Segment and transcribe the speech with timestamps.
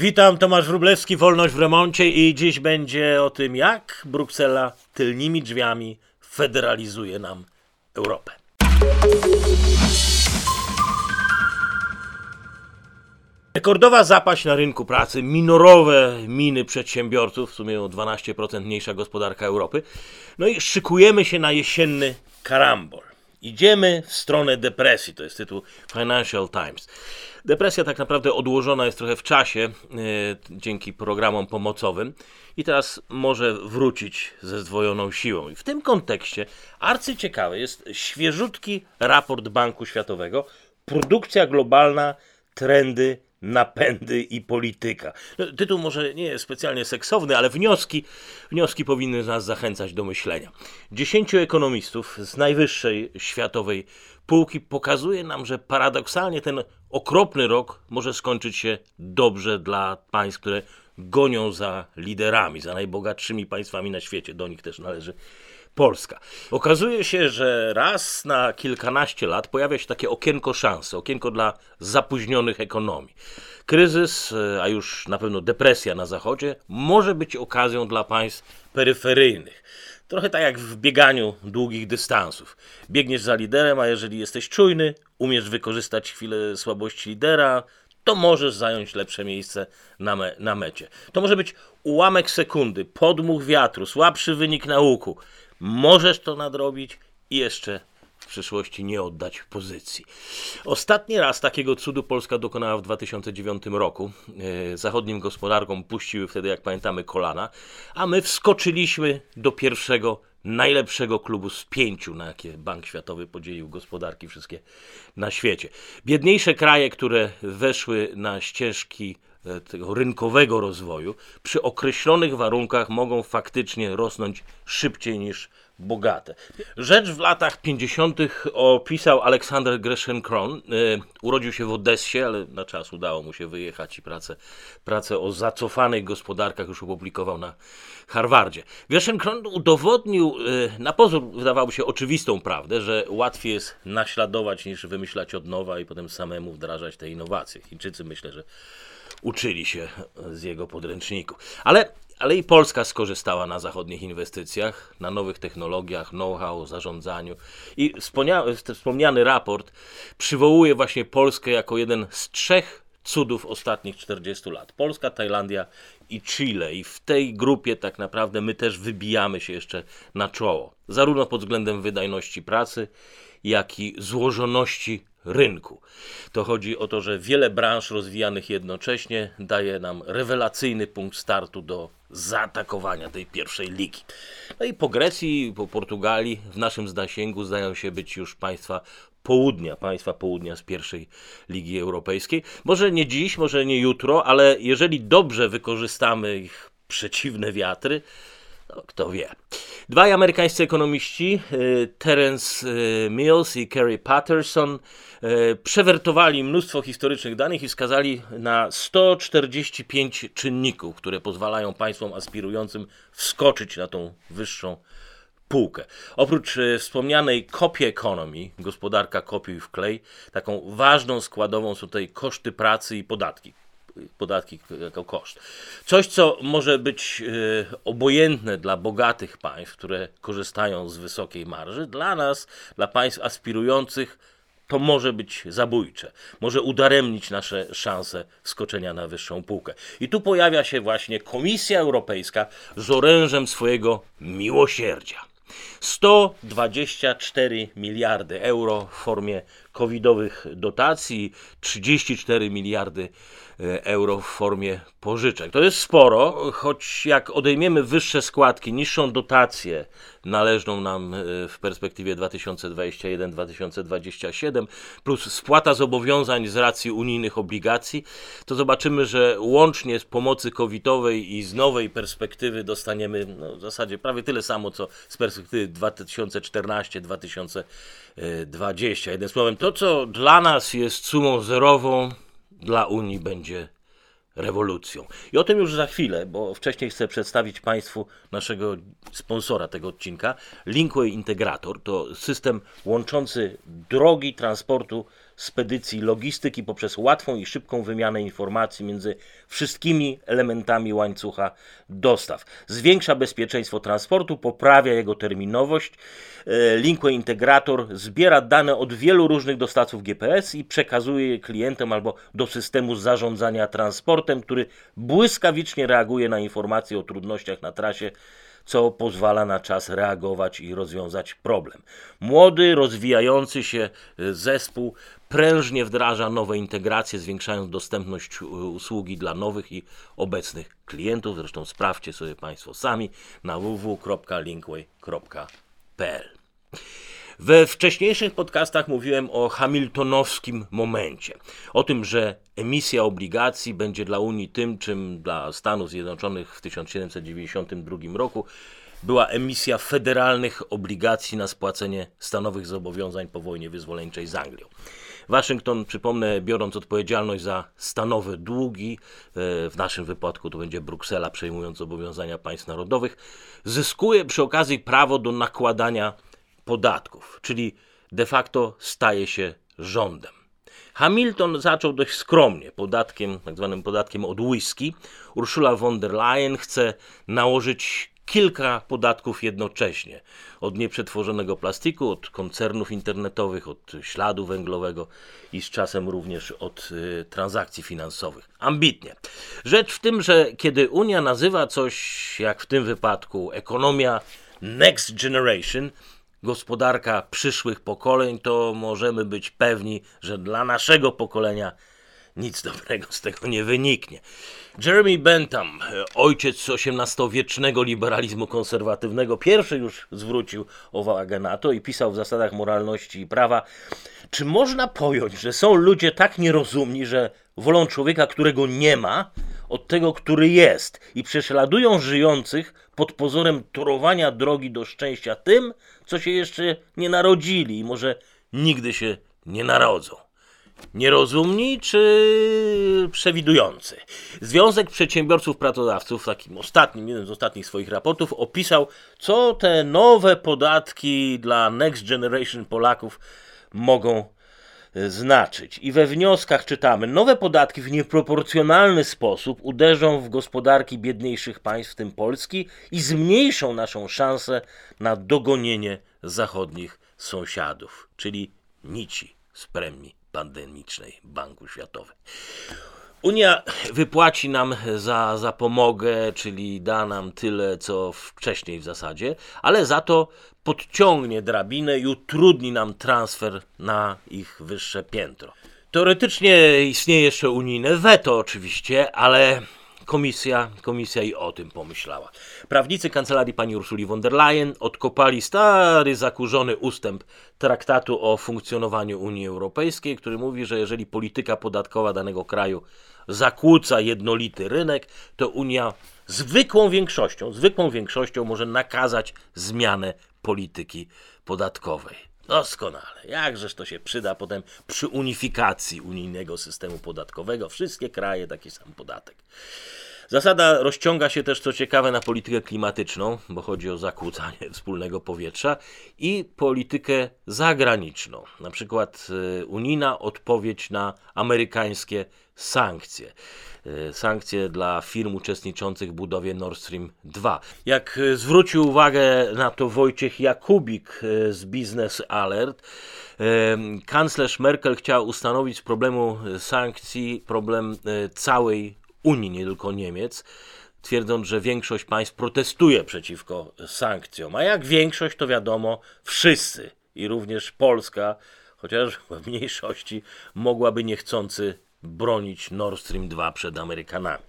[0.00, 5.98] Witam, Tomasz Wróblewski, Wolność w remoncie i dziś będzie o tym, jak Bruksela tylnymi drzwiami
[6.20, 7.44] federalizuje nam
[7.94, 8.32] Europę.
[13.54, 19.82] Rekordowa zapaść na rynku pracy, minorowe miny przedsiębiorców, w sumie o 12% mniejsza gospodarka Europy.
[20.38, 23.09] No i szykujemy się na jesienny karambol.
[23.42, 25.62] Idziemy w stronę depresji, to jest tytuł
[25.92, 26.88] Financial Times.
[27.44, 29.96] Depresja tak naprawdę odłożona jest trochę w czasie e,
[30.50, 32.14] dzięki programom pomocowym
[32.56, 35.48] i teraz może wrócić ze zdwojoną siłą.
[35.48, 36.46] I w tym kontekście
[36.78, 40.46] arcyciekawy jest świeżutki raport Banku Światowego
[40.84, 42.14] Produkcja globalna,
[42.54, 45.12] trendy napędy i polityka.
[45.38, 48.04] No, tytuł może nie jest specjalnie seksowny, ale wnioski,
[48.50, 50.52] wnioski powinny nas zachęcać do myślenia.
[50.92, 53.86] Dziesięciu ekonomistów z najwyższej światowej
[54.26, 60.62] półki pokazuje nam, że paradoksalnie ten okropny rok może skończyć się dobrze dla państw, które
[60.98, 64.34] gonią za liderami, za najbogatszymi państwami na świecie.
[64.34, 65.14] Do nich też należy
[65.80, 66.20] Polska.
[66.50, 72.60] Okazuje się, że raz na kilkanaście lat pojawia się takie okienko szansy, okienko dla zapóźnionych
[72.60, 73.14] ekonomii.
[73.66, 79.62] Kryzys, a już na pewno depresja na Zachodzie, może być okazją dla państw peryferyjnych.
[80.08, 82.56] Trochę tak jak w bieganiu długich dystansów.
[82.90, 87.62] Biegniesz za liderem, a jeżeli jesteś czujny, umiesz wykorzystać chwilę słabości lidera,
[88.04, 89.66] to możesz zająć lepsze miejsce
[89.98, 90.88] na, me na mecie.
[91.12, 95.16] To może być ułamek sekundy, podmuch wiatru, słabszy wynik nauku.
[95.60, 96.98] Możesz to nadrobić
[97.30, 97.80] i jeszcze
[98.18, 100.04] w przyszłości nie oddać pozycji.
[100.64, 104.10] Ostatni raz takiego cudu Polska dokonała w 2009 roku.
[104.72, 107.48] E, zachodnim gospodarkom puściły wtedy, jak pamiętamy, kolana,
[107.94, 114.28] a my wskoczyliśmy do pierwszego najlepszego klubu z pięciu, na jakie Bank Światowy podzielił gospodarki
[114.28, 114.58] wszystkie
[115.16, 115.68] na świecie.
[116.06, 119.16] Biedniejsze kraje, które weszły na ścieżki
[119.68, 125.48] tego rynkowego rozwoju, przy określonych warunkach mogą faktycznie rosnąć szybciej niż
[125.80, 126.34] bogate.
[126.76, 128.18] Rzecz w latach 50.
[128.52, 130.56] opisał Aleksander Gresham-Kron.
[130.58, 130.60] E,
[131.22, 134.36] urodził się w Odessie, ale na czas udało mu się wyjechać i pracę,
[134.84, 137.54] pracę o zacofanych gospodarkach już opublikował na
[138.08, 138.62] Harvardzie.
[138.90, 140.36] Gresham-Kron udowodnił,
[140.76, 145.80] e, na pozór wydawałoby się oczywistą prawdę, że łatwiej jest naśladować niż wymyślać od nowa
[145.80, 147.60] i potem samemu wdrażać te innowacje.
[147.60, 148.44] Chińczycy myślę, że
[149.22, 149.88] uczyli się
[150.32, 151.38] z jego podręczników.
[151.64, 157.36] Ale ale i Polska skorzystała na zachodnich inwestycjach, na nowych technologiach, know-how, zarządzaniu.
[157.76, 157.94] I
[158.72, 159.72] wspomniany raport
[160.18, 164.72] przywołuje właśnie Polskę jako jeden z trzech cudów ostatnich 40 lat.
[164.72, 165.66] Polska, Tajlandia
[166.10, 166.74] i Chile.
[166.74, 169.82] I w tej grupie tak naprawdę my też wybijamy się jeszcze
[170.14, 170.74] na czoło.
[170.88, 172.88] Zarówno pod względem wydajności pracy,
[173.44, 175.80] jak i złożoności rynku.
[176.32, 181.90] To chodzi o to, że wiele branż rozwijanych jednocześnie daje nam rewelacyjny punkt startu do
[182.10, 184.00] zaatakowania tej pierwszej ligi.
[184.60, 188.80] No i po Grecji, po Portugalii w naszym zasięgu zdają się być już państwa
[189.22, 191.08] południa, państwa południa z pierwszej
[191.48, 192.42] Ligi Europejskiej.
[192.64, 198.02] Może nie dziś, może nie jutro, ale jeżeli dobrze wykorzystamy ich przeciwne wiatry,
[198.76, 199.28] no, kto wie.
[199.88, 204.78] Dwaj amerykańscy ekonomiści, y, Terence y, Mills i Kerry Patterson,
[205.24, 213.76] y, przewertowali mnóstwo historycznych danych i wskazali na 145 czynników, które pozwalają państwom aspirującym wskoczyć
[213.76, 214.76] na tą wyższą
[215.48, 215.84] półkę.
[216.16, 220.02] Oprócz wspomnianej copy economy, gospodarka kopiuj w klej,
[220.32, 223.54] taką ważną składową są tutaj koszty pracy i podatki
[224.18, 225.40] podatki jako koszt.
[225.86, 232.14] Coś, co może być e, obojętne dla bogatych państw, które korzystają z wysokiej marży, dla
[232.14, 232.46] nas,
[232.76, 234.18] dla państw aspirujących,
[234.70, 236.12] to może być zabójcze.
[236.40, 239.74] Może udaremnić nasze szanse wskoczenia na wyższą półkę.
[240.00, 242.46] I tu pojawia się właśnie Komisja Europejska
[242.76, 245.30] z orężem swojego miłosierdzia.
[245.80, 249.42] 124 miliardy euro w formie
[249.72, 253.08] covidowych dotacji, 34 miliardy
[253.60, 255.52] e, euro w formie pożyczek.
[255.52, 259.84] To jest sporo, choć jak odejmiemy wyższe składki, niższą dotację
[260.24, 261.18] należną nam e,
[261.48, 264.66] w perspektywie 2021-2027,
[265.04, 268.04] plus spłata zobowiązań z racji unijnych obligacji,
[268.46, 273.98] to zobaczymy, że łącznie z pomocy covidowej i z nowej perspektywy dostaniemy no, w zasadzie
[273.98, 277.64] prawie tyle samo, co z perspektywy 2014-2020.
[278.46, 279.10] 20.
[279.10, 282.08] Jednym słowem, to co dla nas jest sumą zerową,
[282.50, 283.68] dla Unii będzie
[284.36, 285.06] rewolucją.
[285.32, 288.76] I o tym już za chwilę, bo wcześniej chcę przedstawić Państwu naszego
[289.12, 290.34] sponsora tego odcinka.
[290.66, 295.06] Linkway Integrator to system łączący drogi transportu
[295.40, 299.16] spedycji logistyki poprzez łatwą i szybką wymianę informacji między
[299.48, 301.50] wszystkimi elementami łańcucha
[301.88, 302.44] dostaw.
[302.66, 305.92] Zwiększa bezpieczeństwo transportu, poprawia jego terminowość.
[306.46, 312.14] E, Linkway Integrator zbiera dane od wielu różnych dostawców GPS i przekazuje je klientem albo
[312.34, 314.66] do systemu zarządzania transportem, który
[314.96, 318.10] błyskawicznie reaguje na informacje o trudnościach na trasie
[318.70, 321.82] co pozwala na czas reagować i rozwiązać problem.
[322.20, 323.90] Młody, rozwijający się
[324.20, 324.94] y, zespół
[325.28, 329.82] prężnie wdraża nowe integracje, zwiększając dostępność y, usługi dla nowych i
[330.16, 331.36] obecnych klientów.
[331.36, 333.10] Zresztą sprawdźcie sobie Państwo sami
[333.44, 336.28] na www.linkway.pl.
[337.38, 341.38] We wcześniejszych podcastach mówiłem o hamiltonowskim momencie.
[341.72, 347.96] O tym, że emisja obligacji będzie dla Unii tym, czym dla Stanów Zjednoczonych w 1792
[348.14, 348.44] roku
[349.02, 354.66] była emisja federalnych obligacji na spłacenie stanowych zobowiązań po wojnie wyzwoleńczej z Anglią.
[355.28, 361.78] Waszyngton, przypomnę, biorąc odpowiedzialność za stanowe długi, e, w naszym wypadku to będzie Bruksela przejmując
[361.78, 363.16] zobowiązania państw narodowych,
[363.64, 366.12] zyskuje przy okazji prawo do nakładania
[366.64, 367.74] podatków, czyli
[368.12, 370.39] de facto staje się rządem.
[370.94, 374.94] Hamilton zaczął dość skromnie, podatkiem, tak zwanym podatkiem od whisky.
[375.34, 376.94] Ursula von der Leyen chce
[377.28, 380.20] nałożyć kilka podatków jednocześnie.
[380.60, 385.06] Od nieprzetworzonego plastiku, od koncernów internetowych, od śladu węglowego
[385.52, 388.48] i z czasem również od y, transakcji finansowych.
[388.58, 389.16] Ambitnie.
[389.64, 394.20] Rzecz w tym, że kiedy Unia nazywa coś, jak w tym wypadku, ekonomia
[394.62, 395.90] Next Generation,
[396.42, 401.72] gospodarka przyszłych pokoleń, to możemy być pewni, że dla naszego pokolenia
[402.36, 404.20] nic dobrego z tego nie wyniknie.
[404.84, 405.78] Jeremy Bentham,
[406.14, 413.20] ojciec XVIII-wiecznego liberalizmu konserwatywnego, pierwszy już zwrócił uwagę na to i pisał w zasadach moralności
[413.20, 413.62] i prawa,
[414.30, 419.30] czy można pojąć, że są ludzie tak nierozumni, że wolą człowieka, którego nie ma,
[419.70, 425.74] od tego, który jest i prześladują żyjących pod pozorem torowania drogi do szczęścia tym,
[426.06, 428.14] co się jeszcze nie narodzili i może
[428.52, 430.16] nigdy się nie narodzą.
[430.94, 433.96] Nierozumni czy przewidujący?
[434.40, 438.88] Związek Przedsiębiorców Pracodawców w takim ostatnim, jednym z ostatnich swoich raportów opisał,
[439.18, 443.20] co te nowe podatki dla Next Generation Polaków
[443.72, 444.24] mogą
[444.94, 445.78] znaczyć.
[445.82, 451.96] I we wnioskach czytamy, nowe podatki w nieproporcjonalny sposób uderzą w gospodarki biedniejszych państw, w
[451.96, 454.60] tym Polski, i zmniejszą naszą szansę
[455.00, 458.52] na dogonienie zachodnich sąsiadów, czyli
[458.84, 462.14] nici z premii pandemicznej Banku Światowego.
[463.22, 463.62] Unia
[463.92, 470.28] wypłaci nam za zapomogę, czyli da nam tyle, co wcześniej w zasadzie, ale za to
[470.64, 475.52] podciągnie drabinę i utrudni nam transfer na ich wyższe piętro.
[475.90, 479.62] Teoretycznie istnieje jeszcze unijne weto, oczywiście, ale
[480.04, 482.30] komisja, komisja i o tym pomyślała.
[482.68, 487.24] Prawnicy kancelarii pani Ursuli von der Leyen odkopali stary, zakurzony ustęp
[487.58, 492.82] traktatu o funkcjonowaniu Unii Europejskiej, który mówi, że jeżeli polityka podatkowa danego kraju
[493.28, 495.92] zakłóca jednolity rynek, to Unia
[496.26, 501.08] zwykłą większością, zwykłą większością może nakazać zmianę polityki
[501.44, 502.16] podatkowej.
[502.48, 503.20] Doskonale.
[503.28, 507.68] Jakżeż to się przyda potem przy unifikacji unijnego systemu podatkowego.
[507.68, 509.36] Wszystkie kraje taki sam podatek.
[510.32, 515.76] Zasada rozciąga się też, co ciekawe, na politykę klimatyczną, bo chodzi o zakłócanie wspólnego powietrza,
[516.18, 519.26] i politykę zagraniczną, na przykład
[519.60, 523.32] y, unijna odpowiedź na amerykańskie sankcje.
[523.86, 527.60] Y, sankcje dla firm uczestniczących w budowie Nord Stream 2.
[527.86, 531.20] Jak y, zwrócił uwagę na to Wojciech Jakubik
[531.50, 532.82] z Business Alert,
[534.06, 537.96] kanclerz Merkel chciała ustanowić z problemu sankcji problem
[538.34, 540.44] całej Unii, nie tylko Niemiec,
[541.02, 544.56] twierdząc, że większość państw protestuje przeciwko sankcjom.
[544.56, 548.36] A jak większość, to wiadomo, wszyscy i również Polska,
[548.76, 550.22] chociaż w mniejszości,
[550.54, 554.44] mogłaby niechcący bronić Nord Stream 2 przed Amerykanami.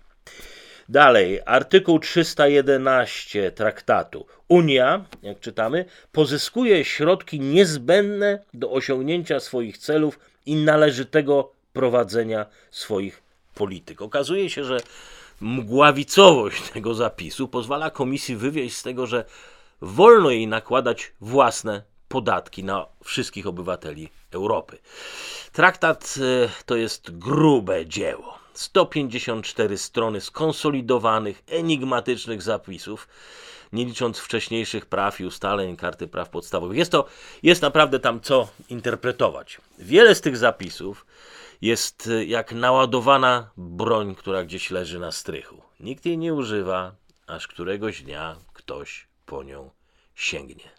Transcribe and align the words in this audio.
Dalej, 0.90 1.40
artykuł 1.46 2.00
311 2.00 3.52
traktatu. 3.52 4.26
Unia, 4.48 5.06
jak 5.24 5.40
czytamy, 5.40 5.86
pozyskuje 6.12 6.86
środki 6.86 7.40
niezbędne 7.40 8.40
do 8.54 8.72
osiągnięcia 8.72 9.40
swoich 9.40 9.78
celów 9.78 10.20
i 10.46 10.56
należytego 10.56 11.52
prowadzenia 11.74 12.46
swoich 12.72 13.24
polityk. 13.56 14.02
Okazuje 14.02 14.50
się, 14.50 14.64
że 14.64 14.82
mgławicowość 15.42 16.70
tego 16.70 16.94
zapisu 16.94 17.48
pozwala 17.48 17.90
komisji 17.90 18.36
wywieźć 18.36 18.78
z 18.78 18.84
tego, 18.84 19.08
że 19.08 19.26
wolno 19.82 20.30
jej 20.30 20.48
nakładać 20.48 21.12
własne 21.22 21.84
podatki 22.08 22.64
na 22.64 22.86
wszystkich 23.04 23.48
obywateli 23.48 24.10
Europy. 24.32 24.78
Traktat 25.52 26.16
e, 26.46 26.50
to 26.66 26.76
jest 26.76 27.18
grube 27.18 27.86
dzieło. 27.86 28.40
154 28.54 29.78
strony 29.78 30.22
skonsolidowanych, 30.22 31.44
enigmatycznych 31.48 32.42
zapisów, 32.42 33.08
nie 33.74 33.86
licząc 33.86 34.20
wcześniejszych 34.20 34.86
praw 34.86 35.20
i 35.20 35.26
ustaleń 35.26 35.78
karty 35.78 36.08
praw 36.08 36.30
podstawowych. 36.30 36.78
Jest 36.78 36.92
to, 36.92 37.06
jest 37.44 37.62
naprawdę 37.62 38.00
tam 38.00 38.22
co 38.22 38.48
interpretować. 38.70 39.62
Wiele 39.80 40.16
z 40.16 40.22
tych 40.22 40.38
zapisów 40.38 41.06
jest 41.62 42.08
y, 42.08 42.26
jak 42.26 42.52
naładowana 42.52 43.50
broń, 43.58 44.16
która 44.16 44.44
gdzieś 44.44 44.72
leży 44.72 45.00
na 45.00 45.12
strychu. 45.12 45.62
Nikt 45.80 46.06
jej 46.06 46.18
nie 46.18 46.34
używa, 46.34 46.96
aż 47.28 47.48
któregoś 47.48 48.04
dnia 48.04 48.36
ktoś 48.54 49.08
po 49.26 49.44
nią 49.44 49.70
sięgnie. 50.16 50.70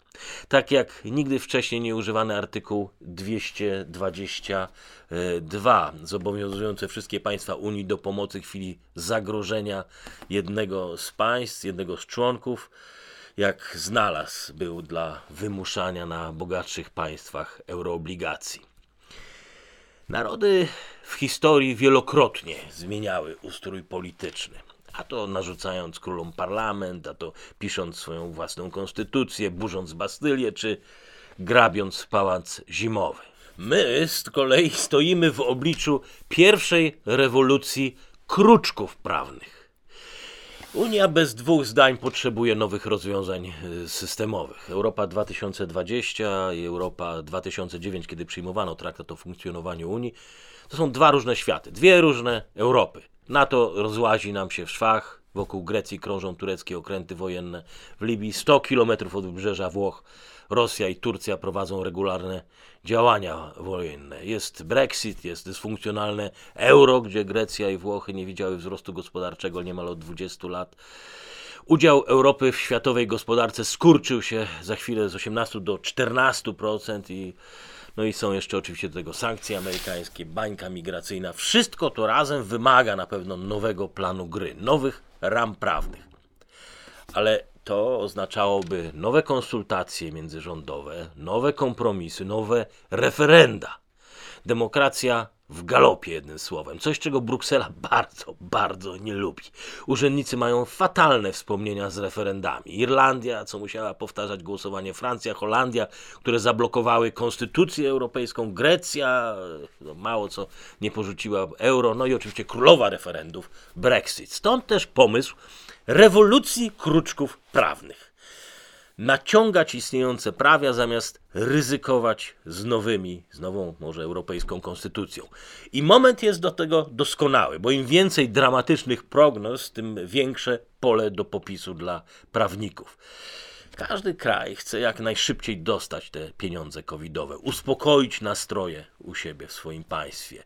Tak 0.47 0.71
jak 0.71 1.05
nigdy 1.05 1.39
wcześniej 1.39 1.81
nie 1.81 1.95
używany 1.95 2.37
artykuł 2.37 2.89
222, 3.01 5.93
zobowiązujący 6.03 6.87
wszystkie 6.87 7.19
państwa 7.19 7.55
Unii 7.55 7.85
do 7.85 7.97
pomocy 7.97 8.41
w 8.41 8.45
chwili 8.45 8.79
zagrożenia 8.95 9.83
jednego 10.29 10.97
z 10.97 11.11
państw, 11.11 11.63
jednego 11.63 11.97
z 11.97 12.05
członków, 12.05 12.69
jak 13.37 13.73
znalazł 13.75 14.53
był 14.53 14.81
dla 14.81 15.21
wymuszania 15.29 16.05
na 16.05 16.33
bogatszych 16.33 16.89
państwach 16.89 17.61
euroobligacji. 17.67 18.72
Narody 20.09 20.67
w 21.03 21.13
historii 21.13 21.75
wielokrotnie 21.75 22.55
zmieniały 22.71 23.35
ustrój 23.41 23.83
polityczny 23.83 24.57
a 24.93 25.03
to 25.03 25.27
narzucając 25.27 25.99
królom 25.99 26.33
parlament, 26.33 27.07
a 27.07 27.13
to 27.13 27.33
pisząc 27.59 27.97
swoją 27.97 28.31
własną 28.31 28.71
konstytucję, 28.71 29.51
burząc 29.51 29.93
Bastylię, 29.93 30.51
czy 30.51 30.77
grabiąc 31.39 32.07
pałac 32.09 32.61
zimowy. 32.69 33.21
My 33.57 34.07
z 34.07 34.23
kolei 34.23 34.69
stoimy 34.69 35.31
w 35.31 35.41
obliczu 35.41 36.01
pierwszej 36.29 37.01
rewolucji 37.05 37.97
kruczków 38.27 38.97
prawnych. 38.97 39.62
Unia 40.73 41.07
bez 41.07 41.35
dwóch 41.35 41.65
zdań 41.65 41.97
potrzebuje 41.97 42.55
nowych 42.55 42.85
rozwiązań 42.85 43.53
y, 43.85 43.89
systemowych. 43.89 44.69
Europa 44.69 45.07
2020 45.07 46.53
i 46.53 46.65
Europa 46.65 47.21
2009, 47.21 48.07
kiedy 48.07 48.25
przyjmowano 48.25 48.75
traktat 48.75 49.11
o 49.11 49.15
funkcjonowaniu 49.15 49.91
Unii, 49.91 50.13
to 50.69 50.77
są 50.77 50.91
dwa 50.91 51.11
różne 51.11 51.35
światy, 51.35 51.71
dwie 51.71 52.01
różne 52.01 52.41
Europy. 52.55 53.01
NATO 53.29 53.73
rozłazi 53.75 54.33
nam 54.33 54.51
się 54.51 54.65
w 54.65 54.71
szwach. 54.71 55.21
Wokół 55.35 55.63
Grecji 55.63 55.99
krążą 55.99 56.35
tureckie 56.35 56.77
okręty 56.77 57.15
wojenne. 57.15 57.63
W 57.99 58.03
Libii 58.03 58.33
100 58.33 58.59
km 58.59 58.91
od 59.13 59.25
wybrzeża 59.25 59.69
Włoch 59.69 60.03
Rosja 60.53 60.87
i 60.87 60.95
Turcja 60.95 61.37
prowadzą 61.37 61.83
regularne 61.83 62.41
działania 62.85 63.51
wojenne. 63.57 64.25
Jest 64.25 64.63
Brexit, 64.63 65.25
jest 65.25 65.45
dysfunkcjonalne 65.45 66.31
euro, 66.55 67.01
gdzie 67.01 67.25
Grecja 67.25 67.69
i 67.69 67.77
Włochy 67.77 68.13
nie 68.13 68.25
widziały 68.25 68.57
wzrostu 68.57 68.93
gospodarczego 68.93 69.61
niemal 69.61 69.87
od 69.87 69.99
20 69.99 70.47
lat. 70.47 70.75
Udział 71.65 72.03
Europy 72.07 72.51
w 72.51 72.59
światowej 72.59 73.07
gospodarce 73.07 73.65
skurczył 73.65 74.21
się 74.21 74.47
za 74.61 74.75
chwilę 74.75 75.09
z 75.09 75.15
18 75.15 75.59
do 75.59 75.75
14% 75.75 77.01
i 77.09 77.33
no 77.97 78.03
i 78.03 78.13
są 78.13 78.33
jeszcze 78.33 78.57
oczywiście 78.57 78.89
do 78.89 78.93
tego 78.93 79.13
sankcje 79.13 79.57
amerykańskie, 79.57 80.25
bańka 80.25 80.69
migracyjna. 80.69 81.33
Wszystko 81.33 81.89
to 81.89 82.07
razem 82.07 82.43
wymaga 82.43 82.95
na 82.95 83.07
pewno 83.07 83.37
nowego 83.37 83.87
planu 83.87 84.27
gry, 84.27 84.55
nowych 84.55 85.03
ram 85.21 85.55
prawnych. 85.55 86.03
Ale 87.13 87.43
to 87.63 87.99
oznaczałoby 87.99 88.91
nowe 88.93 89.23
konsultacje 89.23 90.11
międzyrządowe, 90.11 91.09
nowe 91.15 91.53
kompromisy, 91.53 92.25
nowe 92.25 92.65
referenda. 92.91 93.77
Demokracja 94.45 95.27
w 95.49 95.65
galopie, 95.65 96.11
jednym 96.11 96.39
słowem. 96.39 96.79
Coś, 96.79 96.99
czego 96.99 97.21
Bruksela 97.21 97.69
bardzo, 97.75 98.35
bardzo 98.41 98.97
nie 98.97 99.13
lubi. 99.13 99.43
Urzędnicy 99.87 100.37
mają 100.37 100.65
fatalne 100.65 101.31
wspomnienia 101.31 101.89
z 101.89 101.97
referendami. 101.97 102.79
Irlandia, 102.79 103.45
co 103.45 103.59
musiała 103.59 103.93
powtarzać 103.93 104.43
głosowanie, 104.43 104.93
Francja, 104.93 105.33
Holandia, 105.33 105.87
które 106.15 106.39
zablokowały 106.39 107.11
konstytucję 107.11 107.89
europejską, 107.89 108.53
Grecja, 108.53 109.35
no 109.81 109.93
mało 109.93 110.27
co 110.27 110.47
nie 110.81 110.91
porzuciła 110.91 111.47
euro, 111.57 111.95
no 111.95 112.05
i 112.05 112.13
oczywiście 112.13 112.45
królowa 112.45 112.89
referendów, 112.89 113.49
Brexit. 113.75 114.33
Stąd 114.33 114.67
też 114.67 114.87
pomysł 114.87 115.35
rewolucji 115.87 116.71
kruczków 116.77 117.37
prawnych 117.37 118.13
naciągać 118.97 119.75
istniejące 119.75 120.31
prawia 120.31 120.73
zamiast 120.73 121.21
ryzykować 121.33 122.35
z 122.45 122.65
nowymi, 122.65 123.23
z 123.31 123.39
nową 123.39 123.75
może 123.79 124.03
europejską 124.03 124.61
konstytucją. 124.61 125.27
I 125.71 125.83
moment 125.83 126.23
jest 126.23 126.39
do 126.39 126.51
tego 126.51 126.89
doskonały, 126.91 127.59
bo 127.59 127.71
im 127.71 127.85
więcej 127.85 128.29
dramatycznych 128.29 129.03
prognoz, 129.03 129.71
tym 129.71 130.07
większe 130.07 130.59
pole 130.79 131.11
do 131.11 131.25
popisu 131.25 131.73
dla 131.73 132.01
prawników. 132.31 132.97
Każdy 133.75 134.13
kraj 134.13 134.55
chce 134.55 134.79
jak 134.79 134.99
najszybciej 134.99 135.57
dostać 135.57 136.09
te 136.09 136.31
pieniądze 136.37 136.83
covidowe, 136.83 137.37
uspokoić 137.37 138.21
nastroje 138.21 138.85
u 138.99 139.15
siebie 139.15 139.47
w 139.47 139.51
swoim 139.51 139.83
państwie. 139.83 140.43